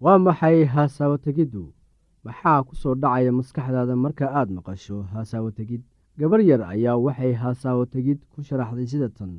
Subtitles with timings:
[0.00, 1.64] waa maxay hasaawo tegiddu
[2.24, 5.82] maxaa ku soo dhacaya maskaxdaada marka aad maqasho hasaawo tegid
[6.18, 9.32] gabar yar ayaa waxay hasaawo tegid ku sharaxday sida tan.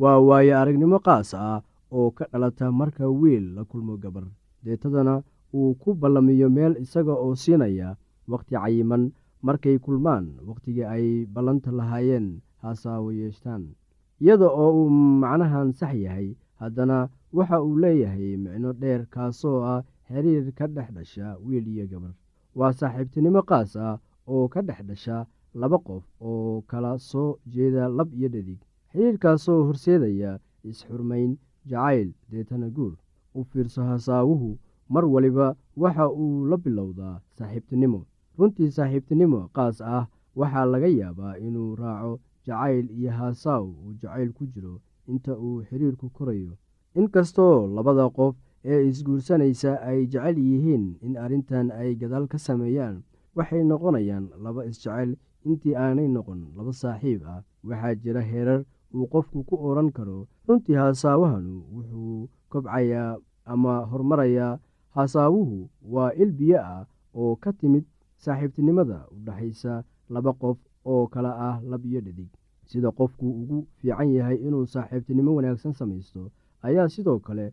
[0.00, 1.60] Waa waayo aragnimo qaas ah
[1.96, 4.24] oo ka dhalata marka wiil la kulmo gabar.
[4.64, 5.14] Deetadana
[5.54, 7.96] uu ku ballamiyo meel isaga oo siinaya
[8.28, 9.12] wakhti cayiman.
[9.42, 12.26] Markay kulmaan wakhtigii ay ballanta lahaayeen
[12.62, 13.74] hasaawo yeeshtaan.
[14.22, 14.90] Iyada oo uu
[15.22, 16.28] macnahan sax yahay
[16.62, 19.82] haddana waxa uu leeyahay micno dheer kaasoo ah
[20.12, 22.14] xiriir ka dhex dhasha wiil iyo gabar.
[22.58, 23.98] Waa saaxiibtinimo qaas ah
[24.32, 25.26] oo ka dhex dhasha
[25.60, 28.60] laba qof oo kala soo jeeda lab iyo dhadig.
[28.92, 30.32] Xiriirkaasoo horseedaya
[30.68, 31.36] is-xurmayn
[31.70, 32.94] jacayl deetana guur.
[33.34, 34.58] U fiirso hasaawuhu
[34.92, 38.00] mar waliba waxa uu la bilowdaa saaxiibtinimo.
[38.38, 40.04] Runtii saaxiibtinimo qaas ah
[40.40, 44.74] waxaa laga yaabaa inuu raaco jacayl iyo haasaaw uu jacayl ku jiro
[45.10, 46.52] inta uu xiriirku korayo.
[46.98, 53.02] Inkastoo labada qof ee isguursanaysa ay jecel yihiin in arrintan ay gadaal ka sameeyaan.
[53.36, 57.42] Waxay noqonayaan laba isjecel intii aanay noqon laba saaxiib ah.
[57.64, 58.64] Waxaa jira heerar
[58.94, 60.26] uu qofku ku odhan karo.
[60.48, 64.58] Runtii haasaawahanu wuxuu kobcayaa ama horumarayaa
[64.94, 67.84] haasaawuhu waa il biyo ah oo ka timid
[68.24, 72.28] saaxiibtinimada u dhexaysa laba qof oo kala ah lab iyo dhadig.
[72.70, 76.30] Sida qofku ugu fiican yahay inuu saaxiibtinimo wanaagsan samaysto
[76.62, 77.52] ayaa sidoo kale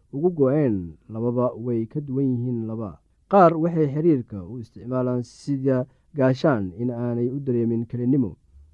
[0.13, 0.77] ugu go-een
[1.09, 2.99] lababa way ka duwan yihiin laba.
[3.31, 5.85] Qaar waxay xiriirka u isticmaalaan sida
[6.17, 8.31] gaashaan in aanay u dareemin kelinimo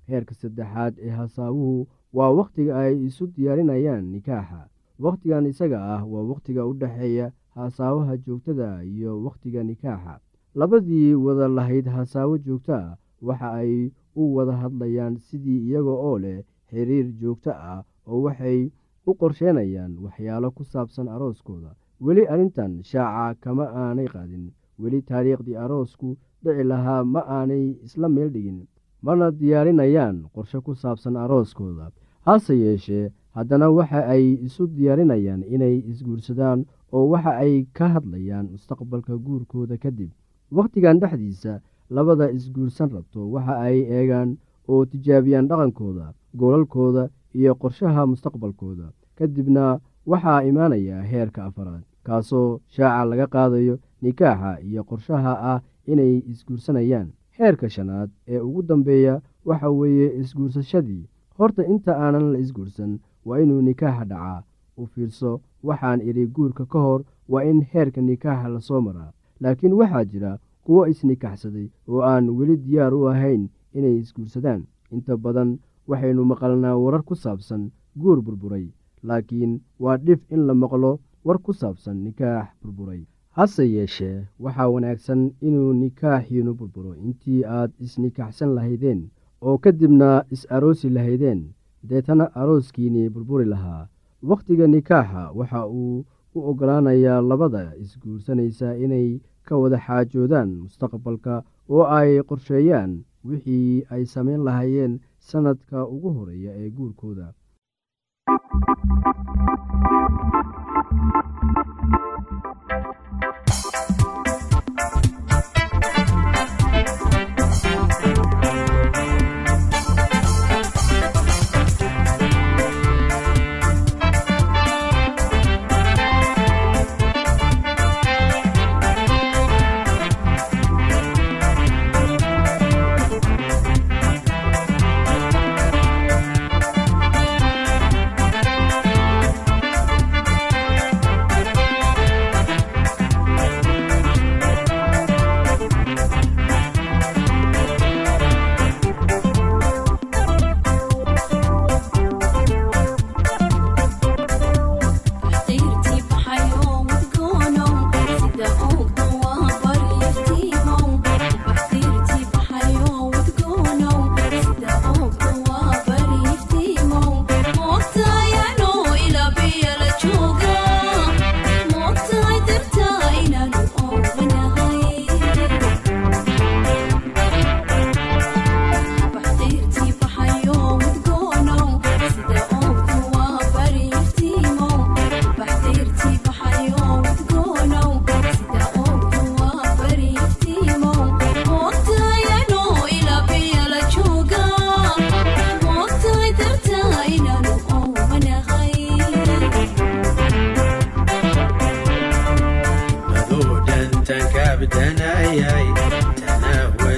[0.09, 4.61] heerka saddexaad ee hasaawuhu waa wakhtiga ay isu diyaarinayaan nikaaxa.
[4.99, 10.19] Wakhtigan isaga ah waa wakhtiga u dhexeeya hasaawaha joogtada iyo wakhtiga nikaaxa.
[10.55, 16.41] Labadii wada lahayd hasaawo joogto ah waxa ay u wada hadlayaan sidii iyaga oo leh
[16.69, 18.71] xiriir joogto ah oo waxay
[19.09, 21.71] u qorsheenayaan waxyaalo ku saabsan arooskooda
[22.05, 24.45] weli arrintan shaaca kama aanay qaadin.
[24.81, 26.09] Weli taariikhdii aroosku
[26.43, 28.59] dhici lahaa ma aanay isla meel dhigin.
[29.05, 31.85] Mana diyaarinayaan qorshe ku saabsan arooskooda
[32.27, 36.59] hase yeeshee haddana waxa ay isu diyaarinayaan inay isguursadaan
[36.95, 40.11] oo waxa ay ka hadlayaan mustaqbalka guurkooda kadib
[40.57, 41.53] wakhtigan dhexdiisa
[41.95, 44.29] labada isguursan rabto waxa ay eegaan
[44.71, 46.05] oo tijaabiyaan dhaqankooda
[46.39, 47.03] goolalkooda
[47.39, 48.87] iyo qorshaha mustaqbalkooda.
[49.17, 49.79] Kadibna
[50.11, 55.59] waxaa imaanaya heerka afaraad kaasoo shaaca laga qaadayo nikaaxa iyo qorshaha ah
[55.91, 57.09] inay isguursanayaan.
[57.37, 61.03] Heerka shanaad ee ugu dambeeya waxa weeye isguursashadii.
[61.37, 64.43] Horta inta aanan la isguursan waa inuu nikaaxa dhacaa.
[64.77, 65.31] U fiirso
[65.67, 69.11] waxaan idhi guurka ka hor waa in heerka nikaaxa la soo maraa.
[69.41, 70.31] Laakiin waxaa jira
[70.65, 74.61] kuwo isnikaxsaday oo aan weli diyaar u ahayn inay isguursadaan.
[74.91, 75.49] Inta badan
[75.89, 78.65] waxaynu maqalnaa warar ku saabsan guur burburay
[79.07, 79.53] laakiin
[79.83, 83.01] waa dhif in la maqlo war ku saabsan nikaax burburay.
[83.37, 86.91] Hase yeeshee waxaa wanaagsan inuu nikaaxiinu burburo.
[87.05, 89.01] Intii aad isnikaxsan lahaydeen
[89.41, 91.41] oo kadibna is-aroosi lahaydeen
[91.87, 93.87] deetana arooskiinii burburi lahaa.
[94.29, 102.11] Wakhtiga nikaaxa waxa uu u ogolaanayaa labada isguursanaysa inay ka wada xaajoodaan mustaqbalka oo ay
[102.29, 102.91] qorsheeyaan
[103.27, 104.93] wixii ay samayn lahaayeen
[105.29, 107.27] sannadka ugu horreeya ee guurkooda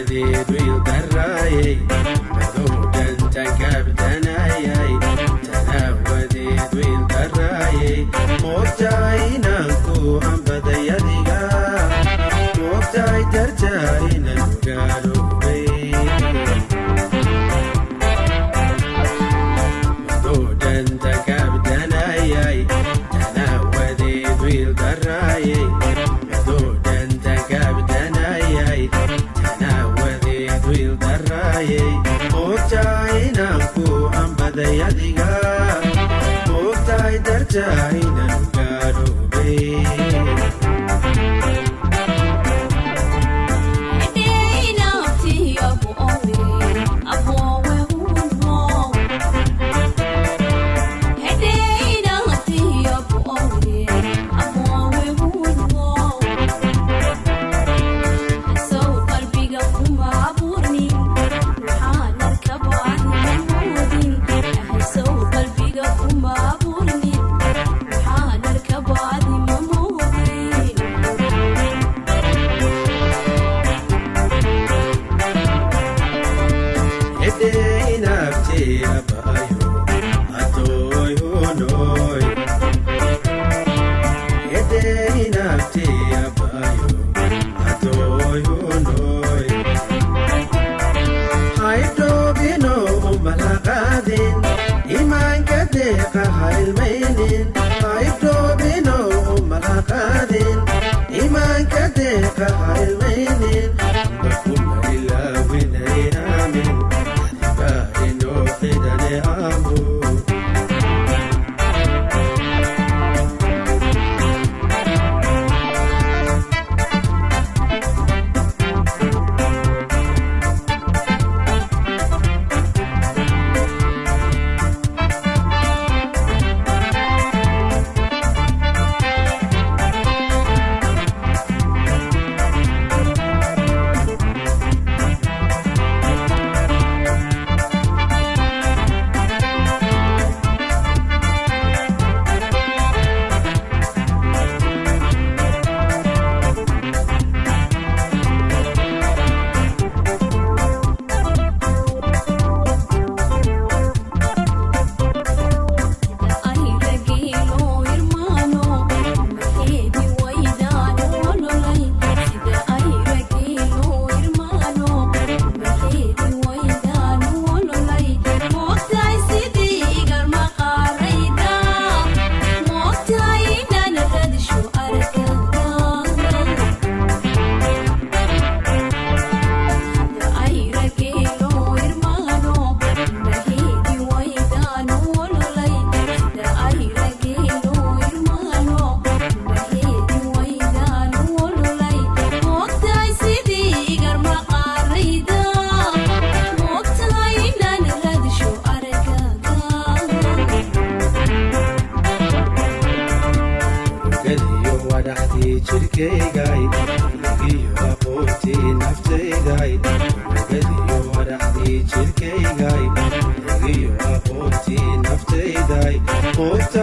[0.10, 2.09] sideed wiil darayay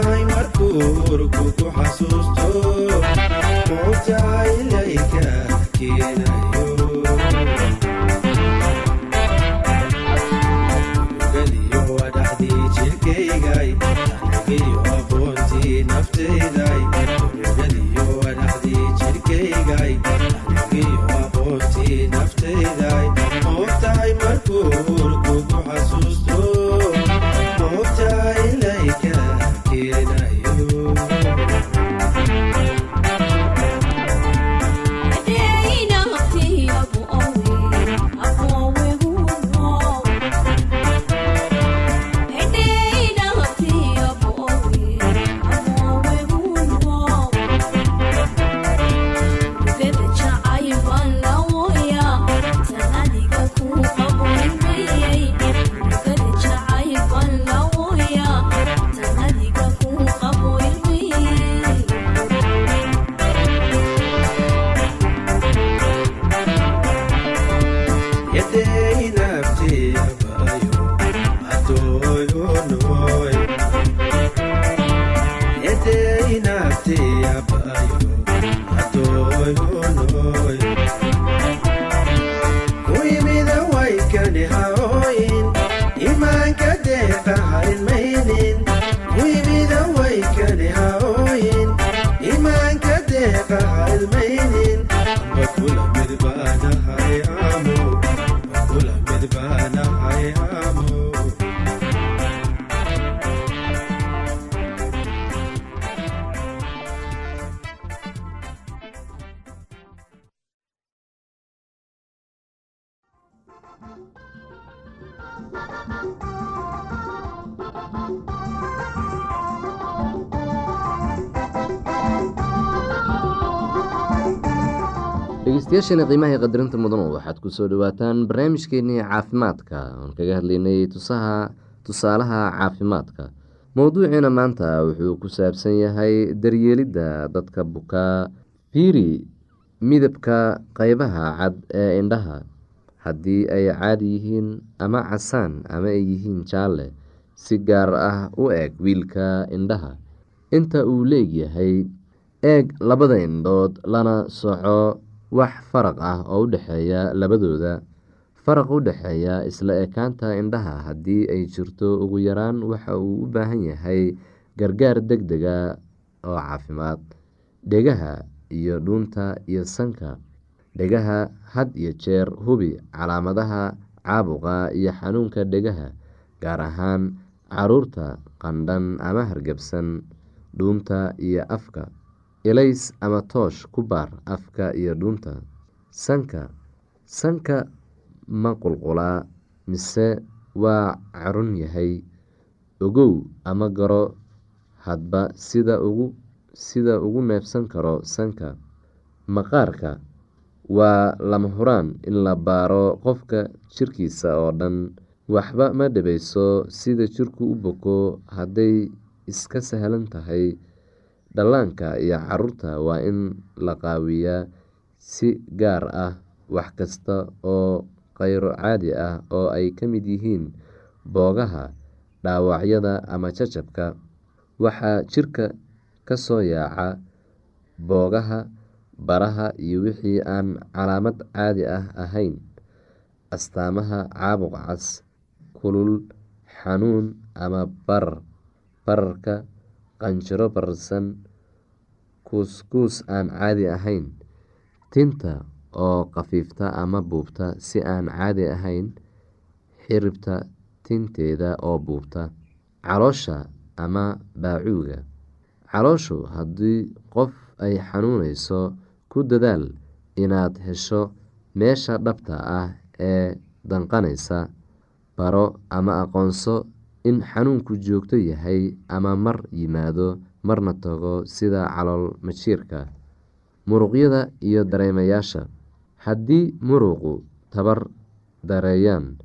[0.06, 0.80] moogtahay markuu
[1.12, 2.46] urku ku xasuusto.
[3.68, 5.26] Moogtahay layka
[125.46, 129.78] dhegeystayaasheena qiimaha qadarinta mudanu waxaad ku soo dhawaataan barnaamijkeenii caafimaadka.
[130.02, 131.34] Oon kaga hadlaynay tusaha
[131.86, 133.24] tusaalaha caafimaadka.
[133.76, 138.26] Mowduuciina maanta wuxuu ku saabsan yahay daryeelidda dadka bukaa
[138.72, 139.22] fiiri
[139.80, 142.36] midabka qeybaha cad ee indhaha
[143.06, 144.48] haddii ay caadi yihiin
[144.82, 146.90] ama casaan ama ay yihiin jaalle
[147.38, 149.94] si gaar ah u eg wiilka indhaha.
[150.56, 151.86] Inta uu leegyahay
[152.42, 154.98] eeg labada indhood lana soco
[155.38, 157.82] wax faraq ah oo u dhexeeya labadooda.
[158.44, 163.62] Faraq u dhexeeya isla ekaanta indhaha haddii ay jirto ugu yaraan waxa uu u baahan
[163.70, 164.14] yahay
[164.58, 165.76] gargaar deg dega
[166.26, 167.02] oo caafimaad
[167.70, 168.22] dhegaha
[168.58, 170.16] iyo dhuunta iyo sanka
[170.78, 171.18] dhegaha
[171.52, 173.62] had iyo jeer hubi calaamadaha
[174.06, 175.88] caabuqa iyo xanuunka dhegaha
[176.42, 177.02] gaar ahaan
[177.50, 180.02] carruurta qandhan ama hargebsan
[180.58, 181.88] dhuunta iyo afka
[182.44, 185.40] ilays ama toosh ku baar afka iyo dhuunta
[185.90, 186.50] sanka
[187.04, 187.66] sanka
[188.28, 189.24] ma qulqulaa
[189.70, 190.20] mise
[190.62, 192.02] waa carun yahay
[192.80, 194.14] ogow ama garo
[194.86, 196.06] hadba sida ugu
[196.54, 198.56] sida ugu neefsan karo sanka
[199.26, 199.90] maqaarka
[200.68, 204.76] waa lama huraan in la baaro qofka jirkiisa oo dhan.
[205.26, 208.86] Waxba ma dhibayso sida jirku u boko hadday
[209.26, 210.54] iska sahlan tahay.
[211.34, 214.46] Dhallaanka iyo carruurta waa in la qaawiyaa
[214.98, 215.28] si
[215.60, 216.12] gaar ah
[216.48, 217.84] wax kasta oo
[218.16, 220.54] kheyro caadi ah oo ay ka mid yihiin
[221.04, 221.74] boogaha
[222.24, 223.94] dhaawacyada ama jajabka.
[224.62, 225.52] Waxaa jirka
[226.06, 226.96] ka soo yaaca
[227.78, 228.46] boogaha
[228.98, 232.40] baraha iyo wixii aan calaamad caadi ah ahayn.
[233.30, 235.02] Astaamaha caabuq cas
[235.58, 236.06] kulul
[236.62, 238.22] xanuun ama barar
[238.86, 239.44] bararka
[240.00, 241.26] qanjiro bararsan
[242.26, 244.14] kuuskuus aan caadi ahayn
[244.92, 248.94] tinta oo khafiifta ama buubta si aan caadi ahayn
[249.84, 250.46] xiribta
[250.86, 252.30] tinteeda oo buubta
[252.86, 254.98] caloosha ama baacuuga
[255.70, 257.32] calooshu haddii qof
[257.64, 258.60] ay xanuuneyso
[259.16, 259.72] ku dadaal
[260.20, 261.16] inaad hesho
[261.56, 262.68] meesha dhabta ah
[263.00, 264.52] ee danqaneysa
[265.16, 266.68] baro ama aqoonso
[267.08, 272.92] in xanuunku joogto yahay ama mar yimaado marna tago sida calool majiirka
[273.68, 275.48] muruqyada iyo dareemayaasha.
[276.04, 277.88] Haddii muruqu tabar
[278.44, 279.16] dareeyaan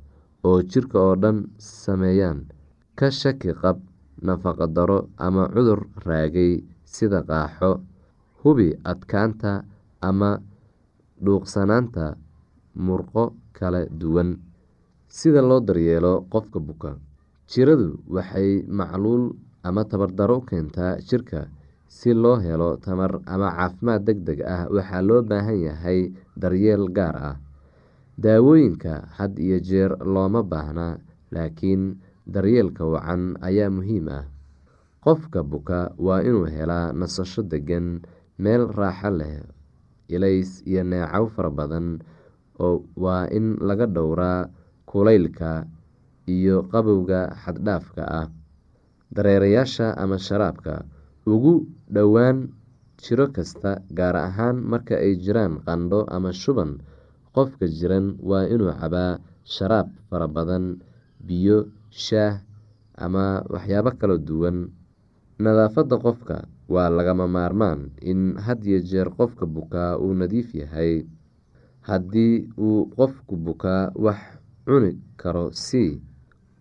[0.48, 2.48] oo jirka oo dhan sameeyaan
[2.96, 3.76] ka shaki qab
[4.24, 7.84] nafaqo daro ama cudur raagay sida qaaxo
[8.42, 9.62] hubi adkaanta
[10.02, 10.30] ama
[11.24, 12.16] dhuuqsanaanta
[12.76, 13.24] murqo
[13.56, 14.38] kala duwan.
[15.12, 16.90] Sida loo daryeelo qofka buka
[17.50, 21.40] jiradu waxay macluul ama tabardaro u keentaa jirka
[21.88, 24.64] si loo helo tamar ama caafimaad deg deg ah.
[24.72, 26.00] Waxaa loo baahan yahay
[26.40, 27.36] daryeel gaar ah
[28.18, 30.98] daawooyinka had iyo jeer looma baahna
[31.32, 34.24] laakiin daryeelka wacan ayaa muhiim ah.
[35.04, 38.00] Qofka buka waa inuu helaa nasasho degan
[38.40, 39.44] meel raaxo leh
[40.14, 41.86] ilays iyo neecow fara badan
[43.04, 44.46] waa in laga dhowraa
[44.90, 45.64] kulaylka
[46.28, 48.28] iyo qabowga xaddhaafka ah.
[49.12, 50.84] Dareerayaasha ama sharaabka
[51.28, 52.48] ugu dhowaan
[53.02, 56.80] jiro kasta gaar ahaan marka ay jiraan qandho ama shuban
[57.36, 60.80] qofka jiran waa inuu cabaa sharaab fara badan
[61.20, 62.40] biyo shaah
[62.96, 64.70] ama waxyaabo kala duwan.
[65.42, 66.36] Nadaafadda qofka
[66.72, 67.80] waa lagama maarmaan
[68.10, 71.04] in had iyo jeer qofka bukaa uu nadiif yahay.
[71.88, 72.34] Haddii
[72.66, 74.20] uu qofku bukaa wax
[74.66, 75.84] cuni karo si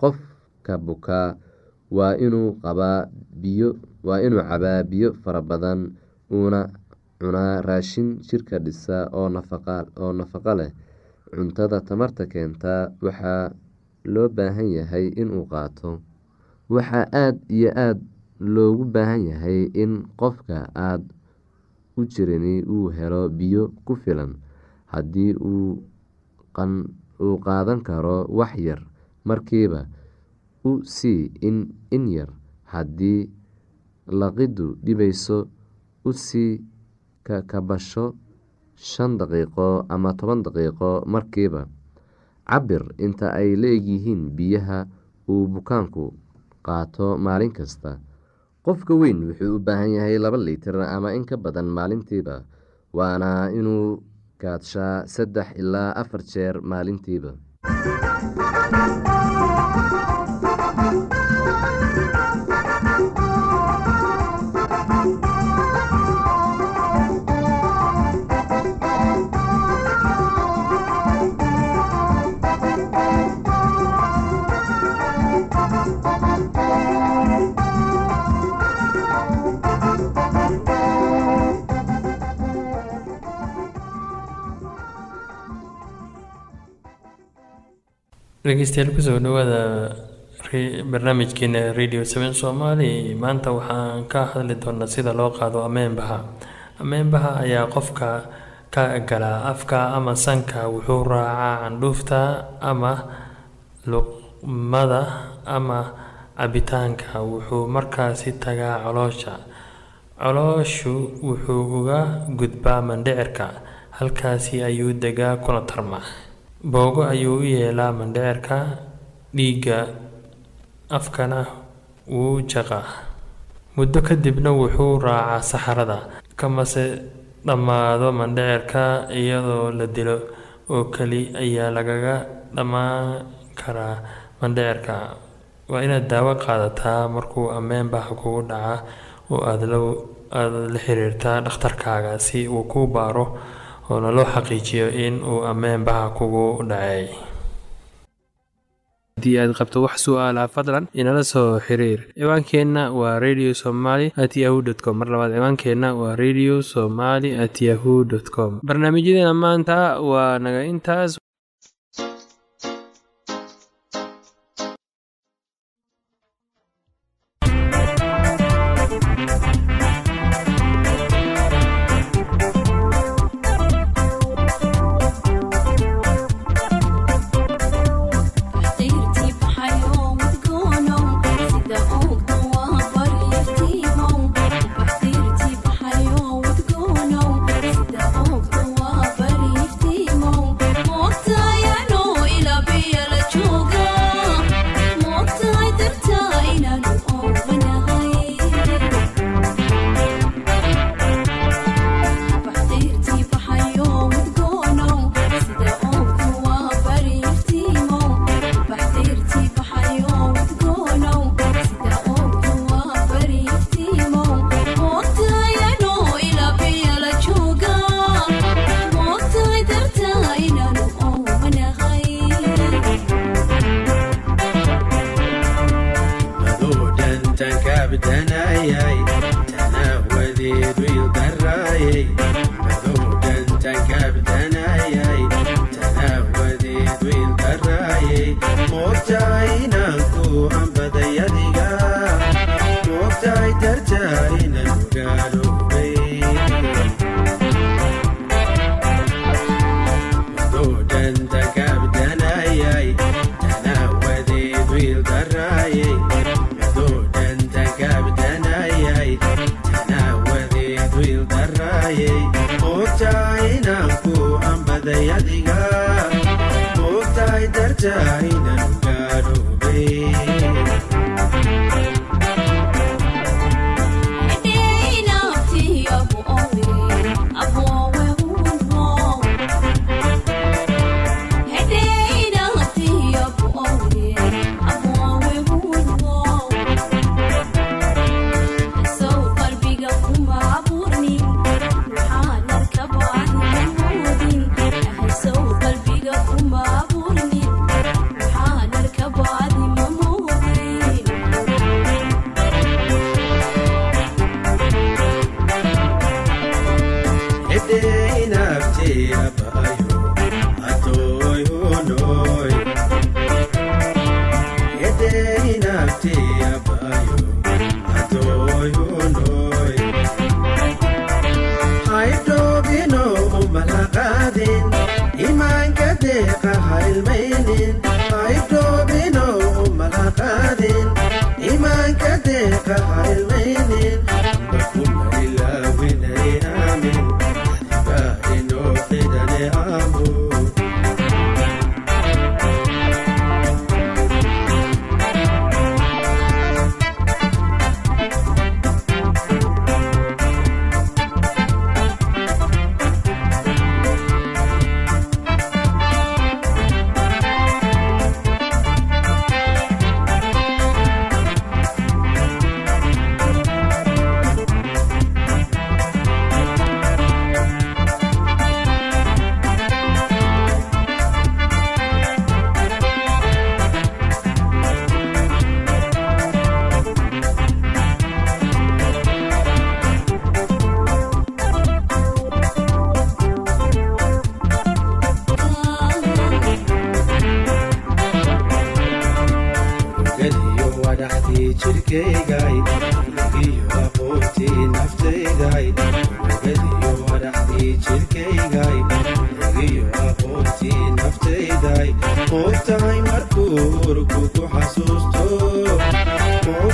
[0.02, 1.38] qofka bukaa
[1.97, 3.08] waa inuu cabaa
[4.89, 5.80] biyo fara badan
[6.32, 6.62] uuna
[7.19, 10.71] cunaa raashin jirka dhisa oo nafaqo leh.
[11.32, 13.54] Cuntada tamarta keenta waxaa
[14.13, 16.02] loo baahan yahay inuu qaato.
[16.69, 18.02] Waxaa aada iyo aada
[18.41, 21.06] loogu baahan yahay in qofka aada
[21.97, 24.34] u jirani uu helo biyo ku filan
[24.93, 25.77] haddii uu
[27.45, 28.82] qaadan karo wax yar
[29.25, 29.86] markiiba
[30.65, 32.30] u sii in yar.
[32.71, 33.27] Haddii
[34.08, 35.38] laqiddu dhibayso
[36.08, 36.63] u sii
[37.27, 38.15] kakabasho
[38.75, 41.67] shan daqiiqo ama toban daqiiqo markiiba
[42.47, 44.88] cabir inta ay la-egyihiin biyaha
[45.27, 46.06] uu bukaanku
[46.65, 47.99] qaato maalin kasta
[48.65, 52.36] qofka weyn wuxuu u baahan yahay laba litir ama in ka badan maalintiiba
[52.97, 53.86] waana inuu
[54.41, 57.32] kaadshaa saddex ilaa afar jeer maalintiiba
[88.51, 89.95] dhegeystayaal ku soo dhawaada
[90.91, 96.17] barnaamijkeena radio seven soomaali maanta waxaan ka hadli doonaa sida loo qaado ameenbaha
[96.83, 98.09] ameenbaha ayaa qofka
[98.73, 100.67] ka galaa afka ama sanka.
[100.67, 102.19] Wuxuu raacaa candhuufta
[102.61, 102.91] ama
[103.87, 105.01] luqmada
[105.45, 105.79] ama
[106.37, 107.19] cabitaanka.
[107.31, 109.33] Wuxuu markaasi tagaa caloosha
[110.19, 111.99] calooshu wuxuu uga
[112.39, 113.47] gudbaa mandhicirka
[113.95, 116.03] halkaasi ayuu degaa kuna tarmaa
[116.63, 118.58] boogo ayuu u yeelaa mandhicirka
[119.36, 119.78] dhiigga
[120.97, 121.45] afkana
[122.08, 122.86] wuu jaqaa.
[123.76, 125.97] Muddo kadibna wuxuu raacaa saxarada
[126.36, 126.86] kamase
[127.47, 128.84] dhammaado mandhicirka
[129.19, 130.17] iyadoo la dilo
[130.69, 132.15] oo keli ayaa lagaga
[132.56, 133.26] dhammaan
[133.60, 133.95] karaa
[134.41, 134.95] mandhicirka
[135.71, 138.76] waa inaad daawo qaadataa markuu ameenbaha kugu dhaca
[139.32, 139.65] oo aada
[140.74, 143.26] la xiriirtaa dhakhtarkaaga si uu kuu baaro
[143.91, 147.04] oo naloo xaqiijiyo in uu ameenbaha kugu dhacay.
[149.17, 151.99] Haddii aad qabto wax su'aala fadlan inala soo xiriir.
[152.17, 154.97] Ciwaankeenna waa radio somaly at yahu dt com.
[154.97, 158.51] Mar labaad ciwaankeenna waa radio somaly at yahu dt com.
[158.67, 159.77] Barnaamijyadeena maanta
[160.10, 161.12] waa naga intaas
[267.82, 268.70] moogtahay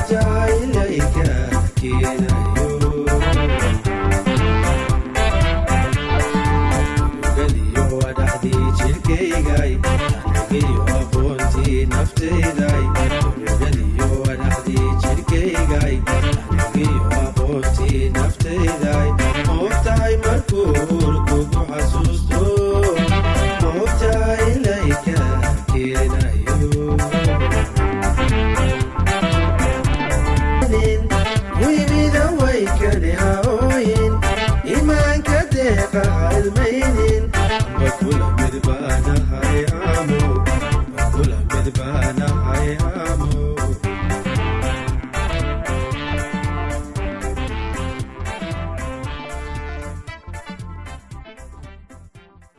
[0.09, 0.56] urku